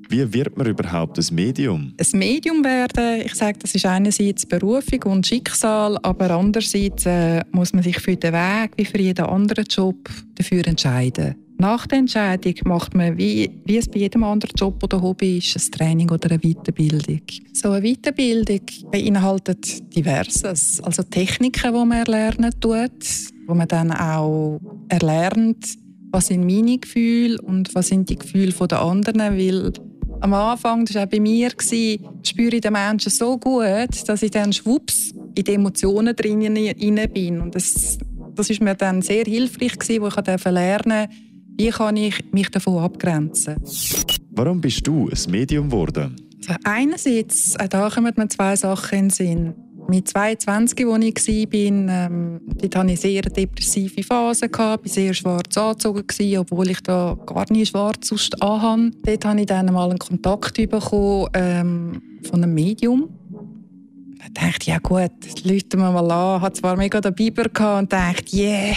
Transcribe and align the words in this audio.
Wie 0.09 0.33
wird 0.33 0.57
man 0.57 0.67
überhaupt 0.67 1.17
ein 1.17 1.35
Medium? 1.35 1.93
Ein 1.97 2.19
Medium 2.19 2.63
werden, 2.63 3.21
ich 3.25 3.35
sage, 3.35 3.59
das 3.59 3.75
ist 3.75 3.85
einerseits 3.85 4.45
Berufung 4.45 5.03
und 5.03 5.27
Schicksal, 5.27 5.97
aber 6.01 6.31
andererseits 6.31 7.05
äh, 7.05 7.43
muss 7.51 7.73
man 7.73 7.83
sich 7.83 7.99
für 7.99 8.15
den 8.15 8.33
Weg 8.33 8.71
wie 8.77 8.85
für 8.85 8.99
jeden 8.99 9.25
anderen 9.25 9.65
Job 9.65 10.09
dafür 10.35 10.65
entscheiden. 10.65 11.35
Nach 11.59 11.87
der 11.87 11.99
Entscheidung 11.99 12.53
macht 12.65 12.93
man, 12.93 13.17
wie, 13.17 13.49
wie 13.65 13.77
es 13.77 13.87
bei 13.87 13.99
jedem 13.99 14.23
anderen 14.23 14.53
Job 14.55 14.83
oder 14.83 15.01
Hobby 15.01 15.39
ist, 15.39 15.55
ein 15.55 15.71
Training 15.71 16.11
oder 16.11 16.29
eine 16.29 16.39
Weiterbildung. 16.39 17.21
So 17.51 17.71
eine 17.71 17.81
Weiterbildung 17.81 18.61
beinhaltet 18.91 19.95
Diverses, 19.95 20.79
also 20.83 21.01
Techniken, 21.01 21.73
die 21.73 21.85
man 21.85 21.91
erlernen 21.93 22.51
tut, 22.59 23.03
wo 23.47 23.55
man 23.55 23.67
dann 23.67 23.91
auch 23.91 24.59
erlernt, 24.89 25.65
was 26.11 26.27
sind 26.27 26.45
meine 26.45 26.77
Gefühle 26.77 27.41
und 27.41 27.73
was 27.73 27.87
sind 27.87 28.07
die 28.09 28.17
Gefühle 28.17 28.53
der 28.67 28.81
anderen, 28.81 29.19
weil 29.19 29.73
am 30.21 30.33
Anfang, 30.33 30.85
das 30.85 30.95
war 30.95 31.03
auch 31.05 31.09
bei 31.09 31.19
mir, 31.19 31.49
spüre 31.49 32.55
ich 32.55 32.61
den 32.61 32.73
Menschen 32.73 33.11
so 33.11 33.37
gut, 33.37 34.07
dass 34.07 34.23
ich 34.23 34.31
dann 34.31 34.53
schwupps 34.53 35.11
in 35.35 35.43
die 35.43 35.53
Emotionen 35.53 36.15
drin 36.15 36.53
bin. 37.13 37.41
Und 37.41 37.55
das, 37.55 37.97
das 38.35 38.49
ist 38.49 38.61
mir 38.61 38.75
dann 38.75 39.01
sehr 39.01 39.25
hilfreich 39.25 39.77
gewesen, 39.77 40.01
wo 40.01 40.07
ich 40.07 40.45
lernen 40.45 41.07
durfte, 41.07 41.26
wie 41.57 41.69
kann 41.69 41.97
ich 41.97 42.23
mich 42.31 42.49
davon 42.49 42.83
abgrenzen? 42.83 43.57
Warum 44.31 44.61
bist 44.61 44.85
du 44.85 45.09
ein 45.09 45.31
Medium 45.31 45.69
geworden? 45.69 46.15
Also 46.47 46.59
einerseits, 46.63 47.55
äh, 47.55 47.67
da 47.67 47.89
kommen 47.89 48.13
mir 48.15 48.27
zwei 48.29 48.55
Sachen 48.55 48.99
in 48.99 49.05
den 49.05 49.09
Sinn. 49.09 49.53
Mit 49.89 50.07
22, 50.09 50.85
als 50.85 51.27
ich 51.29 51.47
war, 51.47 51.61
ähm, 51.89 52.41
dort 52.45 52.61
hatte 52.61 52.67
ich 52.67 52.75
eine 52.75 52.97
sehr 52.97 53.21
depressive 53.21 54.03
Phase. 54.03 54.47
Ich 54.47 54.57
war 54.57 54.79
sehr 54.83 55.13
schwarz 55.13 55.57
angezogen, 55.57 56.03
obwohl 56.37 56.69
ich 56.69 56.81
da 56.81 57.17
gar 57.25 57.45
nicht 57.51 57.69
schwarz 57.69 58.09
sonst 58.09 58.41
anhabe. 58.41 58.91
Dort 59.03 59.25
habe 59.25 59.39
ich 59.39 59.45
dann 59.45 59.73
mal 59.73 59.89
einen 59.89 59.97
Kontakt 59.97 60.55
bekommen 60.69 61.27
ähm, 61.33 62.01
von 62.23 62.43
einem 62.43 62.53
Medium. 62.53 63.09
Da 64.19 64.41
dachte 64.47 64.59
ich, 64.61 64.67
ja 64.67 64.79
gut, 64.79 65.11
Leute 65.45 65.77
wir 65.77 65.91
mal 65.91 66.11
an. 66.11 66.37
Ich 66.37 66.41
hatte 66.43 66.59
zwar 66.59 66.75
mega 66.75 66.99
den 66.99 67.15
Biber 67.15 67.77
und 67.77 67.91
dachte, 67.91 68.35
yeah, 68.35 68.75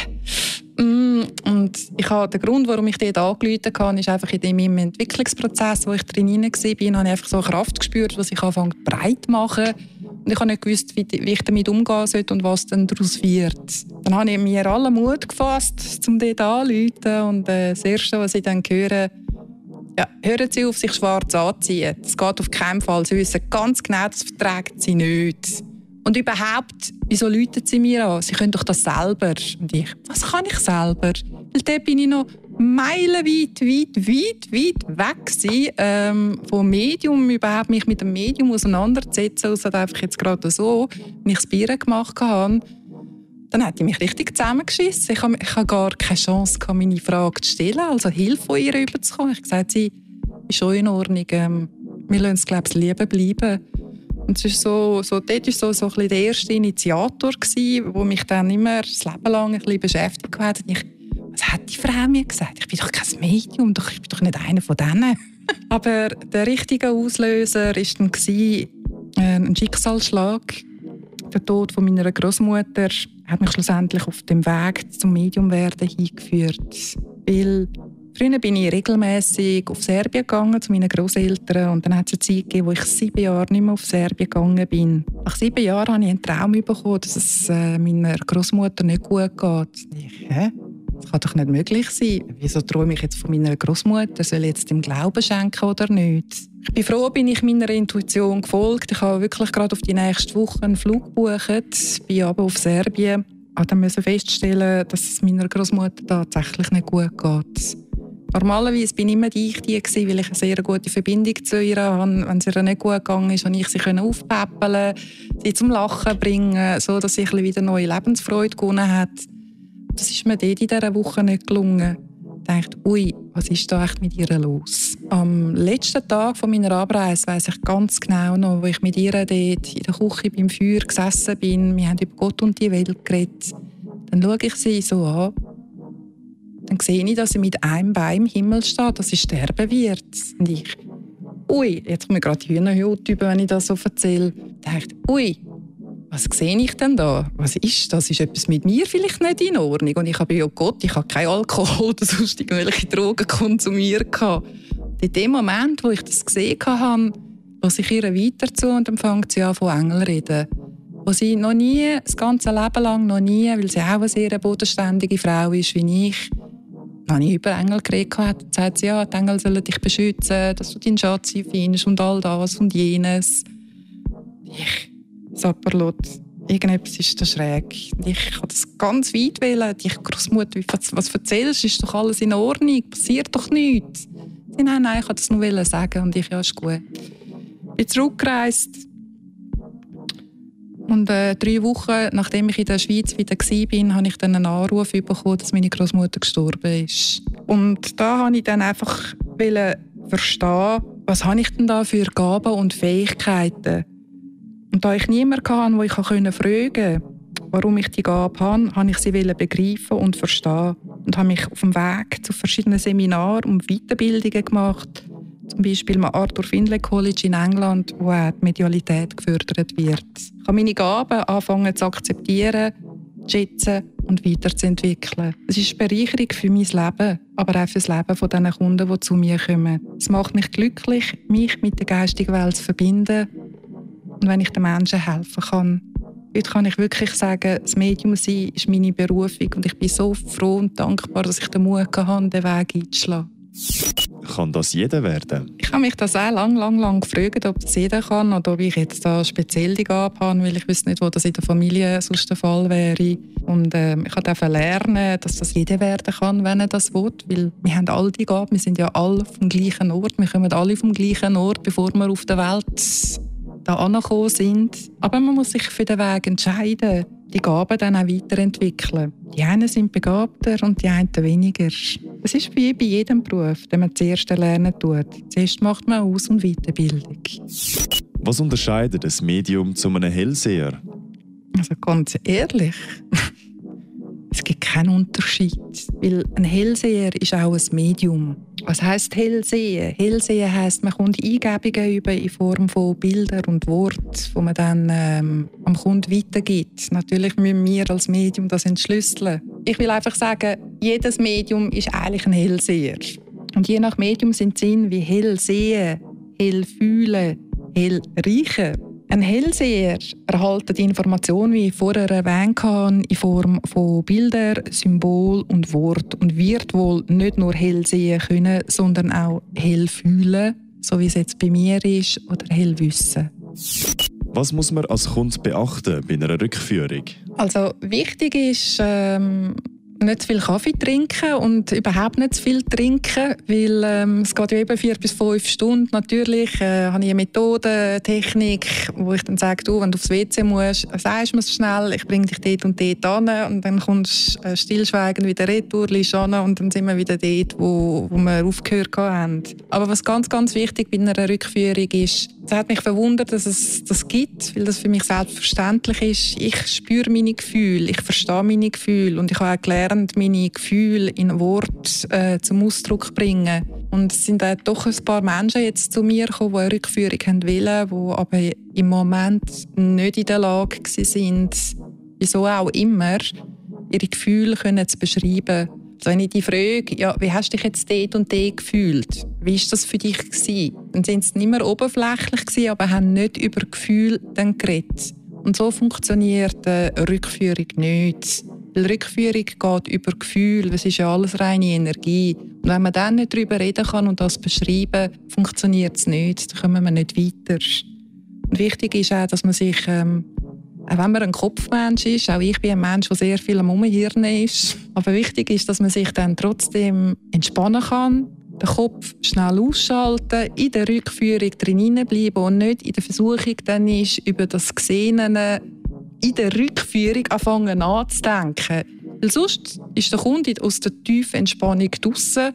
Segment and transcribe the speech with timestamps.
[1.44, 5.86] und ich habe, der Grund, warum ich dort angerufen habe, ist einfach in meinem Entwicklungsprozess,
[5.86, 9.30] wo ich drin war, habe ich einfach so Kraft gespürt, was ich anfange breit zu
[9.30, 9.74] machen.
[10.24, 13.56] Und ich habe nicht gewusst, wie, ich damit umgehen soll und was dann daraus wird.
[14.04, 17.22] Dann habe ich mir alle Mut gefasst, um dort anzurufen.
[17.22, 19.10] Und äh, das Erste, was ich dann höre,
[19.98, 21.96] ja, hören Sie auf, sich schwarz anzuziehen.
[22.02, 23.06] Das geht auf keinen Fall.
[23.06, 25.64] Sie wissen ganz genau, das verträgt Sie nicht.
[26.04, 28.22] Und überhaupt, wieso läuten sie mir an?
[28.22, 29.34] Sie können doch das selber.
[29.60, 31.12] Und ich, was kann ich selber?
[31.52, 32.26] Weil dort bin ich noch
[32.58, 39.50] meilenweit, weit, weit, weit weg gewesen, ähm, vom Medium, überhaupt mich mit dem Medium auseinanderzusetzen,
[39.50, 40.88] außer einfach jetzt gerade so,
[41.22, 42.60] wenn ich das Bier gemacht habe.
[43.50, 45.14] Dann hat sie mich richtig zusammengeschissen.
[45.14, 49.32] Ich habe, ich gar keine Chance, meine Frage zu stellen, also Hilfe von ihr überzukommen.
[49.32, 49.92] Ich habe gesagt, sie
[50.48, 51.26] ist schon in Ordnung.
[51.30, 51.68] Ähm,
[52.08, 53.64] wir lassen es, glaube ich, lieben bleiben.
[54.30, 58.48] Und es ist so, so, dort war so, so der erste Initiator, der mich dann
[58.48, 60.60] immer das Leben lang ein bisschen beschäftigt hat.
[60.68, 60.84] Ich,
[61.32, 62.60] was hat die Frau mir gesagt?
[62.60, 65.16] Ich bin doch kein Medium, ich bin doch nicht einer von denen.
[65.68, 68.68] Aber der richtige Auslöser war dann äh,
[69.16, 70.62] ein Schicksalsschlag.
[71.34, 72.88] Der Tod von meiner Großmutter
[73.26, 76.96] hat mich schlussendlich auf dem Weg zum Mediumwerden hingeführt.
[77.26, 77.66] Weil
[78.20, 82.18] früher bin ich regelmäßig auf Serbien gegangen zu meinen Großeltern und dann hat es eine
[82.18, 85.04] Zeit gegeben, wo ich sieben Jahre nicht mehr auf Serbien gegangen bin.
[85.24, 89.38] Nach sieben Jahren habe ich einen Traum bekommen, dass es äh, meiner Großmutter nicht gut
[89.38, 89.88] geht.
[89.96, 90.50] Ich, hä?
[90.92, 92.24] Das kann doch nicht möglich sein.
[92.38, 94.22] Wieso träume ich jetzt von meiner Großmutter?
[94.22, 96.26] Soll ich jetzt dem Glauben schenken oder nicht?
[96.62, 98.92] Ich bin froh, bin ich meiner Intuition gefolgt.
[98.92, 103.24] Ich habe wirklich gerade auf die nächste Woche einen Flug gebucht, bin aber auf Serbien.
[103.58, 107.89] Ich dann musste feststellen, dass es meiner Großmutter tatsächlich nicht gut geht.
[108.32, 111.62] Normalerweise bin ich immer die ich die gewesen, weil ich eine sehr gute Verbindung zu
[111.62, 112.26] ihr habe.
[112.26, 114.94] Wenn es ihr nicht gut gegangen ist, konnte ich sie aufpäppeln,
[115.42, 119.10] sie zum Lachen bringen, so dass sie wieder neue Lebensfreude gewonnen hat.
[119.94, 121.96] Das ist mir dort in dieser Woche nicht gelungen.
[122.38, 124.96] Ich dachte, ui, was ist da echt mit ihr los?
[125.10, 129.30] Am letzten Tag meiner Abreise weiß ich ganz genau noch, wo ich mit ihr dort
[129.30, 131.76] in der Küche beim Feuer gesessen bin.
[131.76, 133.52] Wir haben über Gott und die Welt geredet.
[134.10, 135.34] Dann schaue ich sie so an.
[136.70, 140.04] Dann sehe ich, dass sie mit einem Bein im Himmel steht, dass sie sterben wird.
[140.38, 140.76] Und ich,
[141.50, 144.32] ui, jetzt kommt mir gerade die Hühnerhaut über, wenn ich das so erzähle.
[144.36, 145.36] Ich dachte, ui,
[146.10, 147.28] was sehe ich denn da?
[147.36, 148.08] Was ist das?
[148.08, 149.94] Ist etwas mit mir vielleicht nicht in Ordnung?
[149.96, 154.16] Und ich habe, ja Gott, ich habe keinen Alkohol oder sonst irgendwelche Drogen konsumiert.
[155.00, 157.12] In dem Moment, wo ich das gesehen habe,
[157.60, 160.46] was ich ihr weiter zu und dann sie an von Engeln reden.
[161.04, 164.38] Wo sie noch nie, das ganze Leben lang noch nie, weil sie auch eine sehr
[164.38, 166.30] bodenständige Frau ist wie ich,
[167.10, 168.18] noch nie über Engel geredet.
[168.18, 172.00] Dann sagt sie, ja, die Engel sollen dich beschützen, dass du deinen Schatz findest und
[172.00, 173.44] all das und jenes.
[174.44, 174.90] Ich
[175.34, 175.96] Sapperlot.
[176.48, 177.92] Irgendetwas ist da schräg.
[178.04, 179.76] Ich habe das ganz weit wählen.
[179.76, 180.60] Die Großmutter,
[180.92, 184.08] was erzählst, ist doch alles in Ordnung, passiert doch nichts.
[184.56, 186.82] Sie, nein, nein, ich wollte das nur sagen und ich, ja, ist gut.
[186.92, 188.89] Ich bin zurückgereist.
[190.90, 194.46] Und äh, drei Wochen, nachdem ich in der Schweiz wieder war, habe ich dann einen
[194.46, 197.22] Anruf bekommen, dass meine Großmutter gestorben ist.
[197.46, 199.14] Und da habe ich dann einfach
[200.08, 203.84] verstehen, was habe ich denn da für Gaben und Fähigkeiten?
[204.72, 207.02] Und da ich niemanden hatte, wo ich fragen konnte,
[207.52, 210.74] warum ich die Gabe habe, habe ich sie begreifen und verstehen.
[211.06, 215.04] Und habe mich auf dem Weg zu verschiedenen Seminaren und Weiterbildungen gemacht,
[215.50, 220.04] zum Beispiel am Arthur Findlay College in England, wo auch die Medialität gefördert wird.
[220.16, 222.72] Ich habe meine Gaben anfangen zu akzeptieren,
[223.22, 225.34] zu schätzen und weiterzuentwickeln.
[225.46, 229.00] Es ist eine Bereicherung für mein Leben, aber auch für das Leben der Kunden, die
[229.00, 229.80] zu mir kommen.
[229.98, 233.28] Es macht mich glücklich, mich mit der geistigen Welt zu verbinden
[234.06, 235.82] und wenn ich den Menschen helfen kann.
[236.36, 240.14] Heute kann ich wirklich sagen, das Medium sein ist meine Berufung und ich bin so
[240.14, 243.30] froh und dankbar, dass ich den Mut hatte, den Weg einzuschlagen.
[244.34, 245.56] Kann das jeder werden?
[245.58, 248.60] Ich habe mich das auch lang, lang, lang gefragt, ob das jeder kann oder ob
[248.60, 251.42] ich jetzt da speziell die Gabe habe, weil ich wüsste nicht, wo das in der
[251.42, 253.18] Familie sonst der Fall wäre.
[253.42, 257.52] Und äh, ich habe lernen, dass das jeder werden kann, wenn er das will, weil
[257.62, 260.76] wir haben alle die Gabe, wir sind ja alle vom gleichen Ort, wir kommen alle
[260.76, 263.20] vom gleichen Ort, bevor wir auf der Welt
[263.64, 264.90] da angekommen sind.
[265.00, 269.12] Aber man muss sich für den Weg entscheiden, die Gaben dann auch weiterentwickeln.
[269.36, 271.66] Die einen sind begabter und die anderen weniger.
[271.66, 275.06] Es ist wie bei jedem Beruf, den man zuerst lernen tut.
[275.28, 277.18] Zuerst macht man Aus- und Weiterbildung.
[278.22, 280.80] Was unterscheidet das Medium zu einem Hellseher?
[281.56, 282.74] Also ganz ehrlich,
[284.32, 285.58] es gibt keinen Unterschied,
[286.00, 288.36] weil ein Hellseher ist auch ein Medium.
[288.64, 289.94] Was heißt Hellsehen?
[289.96, 294.88] Hellsehen heißt, man kommt Eingebungen über in Form von Bildern und Worten, die man dann
[294.90, 296.92] ähm, am Kunden weitergibt.
[296.92, 299.40] Natürlich müssen wir als Medium das entschlüsseln.
[299.64, 302.98] Ich will einfach sagen, jedes Medium ist eigentlich ein Hellseher.
[303.56, 306.00] Und je nach Medium sind Sinn wie hell sehen,
[306.38, 307.38] hell fühlen,
[307.74, 314.04] hell riechen ein Hellseher erhält die Information, wie ich vorher erwähnt habe, in Form von
[314.04, 319.88] Bildern, Symbol und Wort und wird wohl nicht nur hell sehen können, sondern auch hell
[319.88, 323.30] fühlen, so wie es jetzt bei mir ist, oder hell wissen.
[324.32, 327.04] Was muss man als Kunde beachten bei einer Rückführung?
[327.36, 329.56] Also wichtig ist, ähm,
[330.04, 334.52] nicht zu viel Kaffee trinken und überhaupt nicht zu viel trinken, weil ähm, es geht
[334.52, 335.88] ja eben vier bis fünf Stunden.
[335.92, 339.96] Natürlich äh, habe ich eine Methode, eine Technik, wo ich dann sage, du, wenn du
[339.96, 343.64] aufs WC musst, sagst du mir schnell, ich bringe dich dort und dort an und
[343.64, 348.16] dann kommst äh, stillschweigend wieder retour, an und dann sind wir wieder dort, wo, wo
[348.16, 349.42] wir aufgehört haben.
[349.68, 353.84] Aber was ganz, ganz wichtig bei einer Rückführung ist, es hat mich verwundert, dass es
[353.84, 356.40] das gibt, weil das für mich selbstverständlich ist.
[356.40, 360.50] Ich spüre meine Gefühle, ich verstehe meine Gefühle und ich habe auch gelernt, gelernt, meine
[360.50, 363.66] Gefühle in Wort äh, zum Ausdruck bringen.
[363.90, 367.18] Und es sind auch doch ein paar Menschen jetzt zu mir gekommen, die eine Rückführung
[367.26, 371.56] haben wollen, die aber im Moment nicht in der Lage sind,
[372.18, 373.18] wieso auch immer,
[373.90, 375.68] ihre Gefühle können zu beschreiben.
[375.98, 379.26] Also wenn ich die frage, ja, wie hast du dich jetzt dort und dort gefühlt?
[379.42, 380.16] Wie war das für dich?
[380.16, 380.74] Gewesen?
[380.92, 385.14] Dann sind sie nicht mehr oberflächlich, gewesen, aber haben nicht über Gefühle geredet.
[385.42, 388.44] Und so funktioniert eine Rückführung nicht.
[388.80, 392.34] Weil Rückführung geht über Gefühl, es ist ja alles reine Energie.
[392.34, 396.62] Und wenn man dann nicht darüber reden kann und das beschreiben, funktioniert es nicht, dann
[396.62, 397.58] kommen wir nicht weiter.
[398.48, 400.24] Und wichtig ist auch, dass man sich, ähm,
[400.86, 403.68] auch wenn man ein Kopfmensch ist, auch ich bin ein Mensch, der sehr viel am
[403.68, 408.28] Umhirn ist, aber wichtig ist, dass man sich dann trotzdem entspannen kann,
[408.62, 413.88] den Kopf schnell ausschalten, in der Rückführung drin bleiben und nicht in der Versuchung dann
[413.88, 415.60] ist, über das Gesehene
[416.22, 418.84] in der Rückführung anfangen nachzudenken.
[419.20, 422.54] Weil sonst ist der Kunde aus der tiefen Entspannung draussen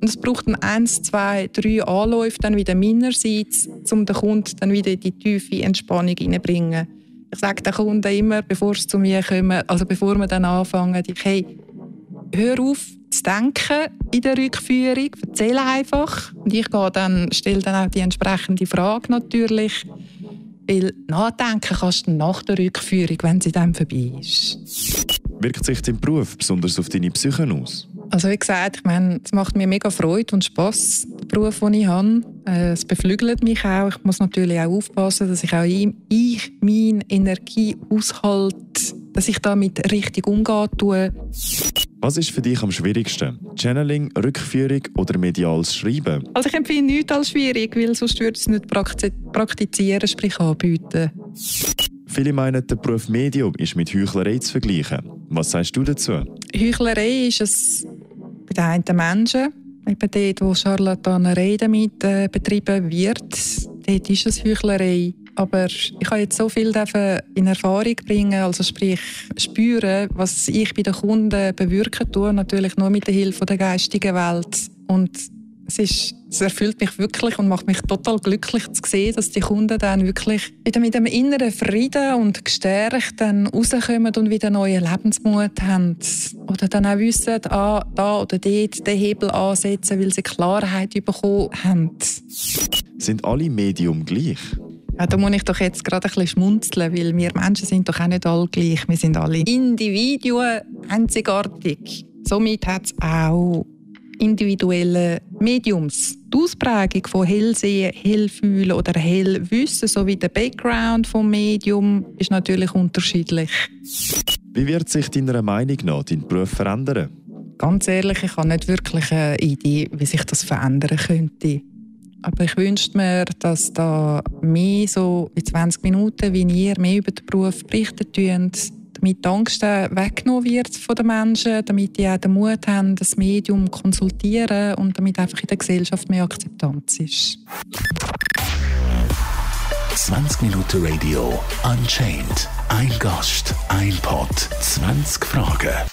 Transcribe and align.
und 0.00 0.08
es 0.08 0.16
braucht 0.16 0.46
dann 0.46 0.54
eins, 0.56 1.02
zwei, 1.02 1.48
drei 1.52 1.82
Anläufe 1.82 2.38
dann 2.40 2.56
wieder 2.56 2.74
meinerseits, 2.74 3.68
um 3.90 4.06
den 4.06 4.14
Kunden 4.14 4.56
dann 4.60 4.72
wieder 4.72 4.92
in 4.92 5.00
die 5.00 5.12
tiefe 5.12 5.62
Entspannung 5.62 6.14
hineinzubringen. 6.16 6.86
Ich 7.32 7.38
sage 7.40 7.62
den 7.62 7.72
Kunden 7.72 8.12
immer, 8.12 8.42
bevor 8.42 8.74
sie 8.74 8.86
zu 8.86 8.98
mir 8.98 9.22
kommen, 9.22 9.62
also 9.66 9.84
bevor 9.84 10.14
wir 10.16 10.26
dann 10.26 10.44
anfangen, 10.44 11.02
ich, 11.06 11.24
hey, 11.24 11.46
hör 12.34 12.60
auf 12.60 12.86
zu 13.10 13.22
denken 13.22 13.92
in 14.12 14.20
der 14.20 14.36
Rückführung, 14.36 15.10
erzähle 15.26 15.62
einfach. 15.64 16.32
Und 16.34 16.52
ich 16.52 16.70
gehe 16.70 16.90
dann, 16.90 17.30
stelle 17.32 17.60
dann 17.60 17.86
auch 17.86 17.90
die 17.90 18.00
entsprechende 18.00 18.66
Frage 18.66 19.10
natürlich. 19.10 19.86
Weil 20.68 20.92
nachdenken 21.08 21.74
kannst 21.74 22.06
du 22.06 22.10
nach 22.10 22.42
der 22.42 22.58
Rückführung, 22.58 23.16
wenn 23.22 23.40
sie 23.40 23.52
dann 23.52 23.74
vorbei 23.74 24.12
ist. 24.20 24.58
Wirkt 25.40 25.64
sich 25.64 25.80
dein 25.80 25.98
Beruf 25.98 26.36
besonders 26.36 26.78
auf 26.78 26.88
deine 26.88 27.10
Psyche 27.10 27.48
aus? 27.50 27.88
Also 28.10 28.28
wie 28.28 28.36
gesagt, 28.36 28.78
ich 28.78 28.84
meine, 28.84 29.20
es 29.22 29.32
macht 29.32 29.56
mir 29.56 29.66
mega 29.66 29.90
Freude 29.90 30.34
und 30.34 30.44
Spass, 30.44 31.06
der 31.08 31.26
Beruf, 31.26 31.60
den 31.60 31.74
ich 31.74 31.86
habe. 31.86 32.22
Äh, 32.46 32.72
es 32.72 32.84
beflügelt 32.84 33.42
mich 33.42 33.64
auch. 33.64 33.88
Ich 33.88 34.04
muss 34.04 34.18
natürlich 34.18 34.58
auch 34.60 34.76
aufpassen, 34.76 35.28
dass 35.28 35.44
ich 35.44 35.52
auch 35.52 35.64
ich 35.64 36.52
meine 36.60 37.00
Energie 37.08 37.76
aushalte, 37.90 38.94
dass 39.12 39.28
ich 39.28 39.38
damit 39.40 39.90
richtig 39.92 40.26
umgehen 40.26 40.68
tue. 40.76 41.12
Was 42.00 42.16
ist 42.16 42.30
für 42.30 42.40
dich 42.40 42.62
am 42.62 42.70
schwierigsten? 42.70 43.40
Channeling, 43.56 44.12
Rückführung 44.16 44.82
oder 44.96 45.18
mediales 45.18 45.74
Schreiben? 45.74 46.22
Also 46.32 46.48
ich 46.48 46.54
empfinde 46.54 46.92
nichts 46.92 47.12
als 47.12 47.30
schwierig, 47.30 47.74
weil 47.74 47.94
sonst 47.94 48.20
würde 48.20 48.36
ich 48.36 48.42
es 48.42 48.48
nicht 48.48 48.68
praktizieren, 48.68 50.06
sprich 50.06 50.38
anbieten. 50.38 51.10
Viele 52.06 52.32
meinen, 52.32 52.64
der 52.66 52.76
Beruf 52.76 53.08
Medium 53.08 53.52
ist 53.58 53.74
mit 53.74 53.92
Heuchlerei 53.92 54.38
zu 54.38 54.52
vergleichen. 54.52 55.00
Was 55.28 55.50
sagst 55.50 55.76
du 55.76 55.82
dazu? 55.82 56.24
Heuchlerei 56.56 57.26
ist 57.26 57.40
es 57.40 57.86
bei 58.46 58.54
den 58.54 58.64
einen 58.64 58.96
Menschen, 58.96 59.52
eben 59.86 60.10
dort, 60.10 60.40
wo 60.40 60.54
Charlatanerei 60.54 61.56
damit 61.58 62.02
äh, 62.04 62.28
betrieben 62.30 62.90
wird, 62.90 63.34
dort 63.86 64.10
ist 64.10 64.26
es 64.26 64.44
Heuchlerei. 64.44 65.14
Aber 65.38 65.66
ich 65.66 66.10
habe 66.10 66.18
jetzt 66.18 66.36
so 66.36 66.48
viel 66.48 66.74
in 67.36 67.46
Erfahrung 67.46 67.94
bringen, 68.04 68.42
also 68.42 68.64
sprich 68.64 68.98
spüren, 69.36 70.08
was 70.12 70.48
ich 70.48 70.74
bei 70.74 70.82
den 70.82 70.92
Kunden 70.92 71.54
bewirken 71.54 72.10
tue, 72.10 72.32
natürlich 72.32 72.76
nur 72.76 72.90
mit 72.90 73.06
der 73.06 73.14
Hilfe 73.14 73.46
der 73.46 73.56
geistigen 73.56 74.16
Welt. 74.16 74.58
Und 74.88 75.16
es, 75.68 75.78
ist, 75.78 76.14
es 76.28 76.40
erfüllt 76.40 76.80
mich 76.80 76.98
wirklich 76.98 77.38
und 77.38 77.46
macht 77.46 77.68
mich 77.68 77.80
total 77.82 78.18
glücklich 78.18 78.64
zu 78.72 78.82
sehen, 78.84 79.14
dass 79.14 79.30
die 79.30 79.38
Kunden 79.38 79.78
dann 79.78 80.04
wirklich 80.04 80.52
wieder 80.64 80.80
mit 80.80 80.96
einem 80.96 81.06
inneren 81.06 81.52
Frieden 81.52 82.14
und 82.14 82.44
gestärkt 82.44 83.20
dann 83.20 83.46
rauskommen 83.46 84.12
und 84.16 84.30
wieder 84.30 84.50
neuen 84.50 84.82
Lebensmut 84.82 85.62
haben. 85.62 85.98
Oder 86.48 86.66
dann 86.66 86.84
auch 86.84 86.98
wissen, 86.98 87.38
ah, 87.50 87.84
da 87.94 88.22
oder 88.22 88.38
dort 88.38 88.86
den 88.86 88.98
Hebel 88.98 89.30
ansetzen, 89.30 90.00
weil 90.00 90.12
sie 90.12 90.22
Klarheit 90.22 90.94
bekommen 91.04 91.50
haben. 91.62 91.96
Sind 92.98 93.24
alle 93.24 93.48
Medium 93.48 94.04
gleich? 94.04 94.38
Ja, 94.98 95.06
da 95.06 95.16
muss 95.16 95.32
ich 95.32 95.44
doch 95.44 95.60
jetzt 95.60 95.84
gerade 95.84 96.08
ein 96.08 96.10
bisschen 96.10 96.26
schmunzeln, 96.26 96.92
weil 96.92 97.16
wir 97.16 97.30
Menschen 97.34 97.66
sind 97.66 97.88
doch 97.88 98.00
auch 98.00 98.08
nicht 98.08 98.26
alle 98.26 98.48
gleich. 98.48 98.88
Wir 98.88 98.96
sind 98.96 99.16
alle 99.16 99.38
Individuen, 99.38 100.60
einzigartig. 100.88 102.04
Somit 102.24 102.66
hat 102.66 102.86
es 102.86 102.94
auch 103.00 103.64
individuelle 104.18 105.22
Mediums. 105.38 106.16
Die 106.32 106.36
Ausprägung 106.36 107.06
von 107.06 107.26
Hellsehen, 107.26 107.92
Hellfühlen 107.94 108.72
oder 108.72 108.98
Hellwissen 108.98 109.86
sowie 109.86 110.16
der 110.16 110.30
Background 110.30 111.06
vom 111.06 111.30
Medium 111.30 112.04
ist 112.18 112.32
natürlich 112.32 112.74
unterschiedlich. 112.74 113.50
Wie 114.52 114.66
wird 114.66 114.88
sich 114.88 115.08
deiner 115.10 115.40
Meinung 115.42 115.78
nach 115.84 116.02
dein 116.02 116.26
Beruf 116.26 116.50
verändern? 116.50 117.10
Ganz 117.56 117.88
ehrlich, 117.88 118.22
ich 118.22 118.36
habe 118.36 118.48
nicht 118.48 118.68
wirklich 118.68 119.12
eine 119.12 119.36
Idee, 119.38 119.88
wie 119.92 120.06
sich 120.06 120.24
das 120.24 120.42
verändern 120.42 120.96
könnte. 120.96 121.62
Aber 122.22 122.44
ich 122.44 122.56
wünschte 122.56 122.96
mir, 122.96 123.24
dass 123.38 123.72
da 123.72 124.22
mehr 124.40 124.88
so 124.88 125.30
in 125.34 125.44
20 125.44 125.82
Minuten, 125.82 126.32
wie 126.32 126.42
ihr 126.42 126.78
mehr 126.78 126.98
über 126.98 127.12
den 127.12 127.26
Beruf 127.26 127.64
berichten 127.64 128.10
könnt, 128.12 128.72
damit 128.94 129.24
die 129.24 129.28
Angst 129.28 129.62
weggenommen 129.62 130.44
wird 130.44 130.74
von 130.74 130.96
den 130.96 131.06
Menschen, 131.06 131.64
damit 131.64 131.96
die 131.96 132.08
auch 132.08 132.16
den 132.16 132.32
Mut 132.32 132.66
haben, 132.66 132.96
das 132.96 133.16
Medium 133.16 133.66
zu 133.66 133.80
konsultieren 133.80 134.74
und 134.74 134.98
damit 134.98 135.18
einfach 135.18 135.40
in 135.40 135.46
der 135.46 135.56
Gesellschaft 135.56 136.08
mehr 136.08 136.24
Akzeptanz 136.24 136.98
ist. 136.98 137.38
20 139.94 140.42
Minuten 140.42 140.84
Radio 140.84 141.40
Unchained. 141.64 142.48
Ein 142.68 142.92
Gast, 142.98 143.54
ein 143.68 143.96
Pod, 144.02 144.28
20 144.60 145.24
Fragen. 145.24 145.88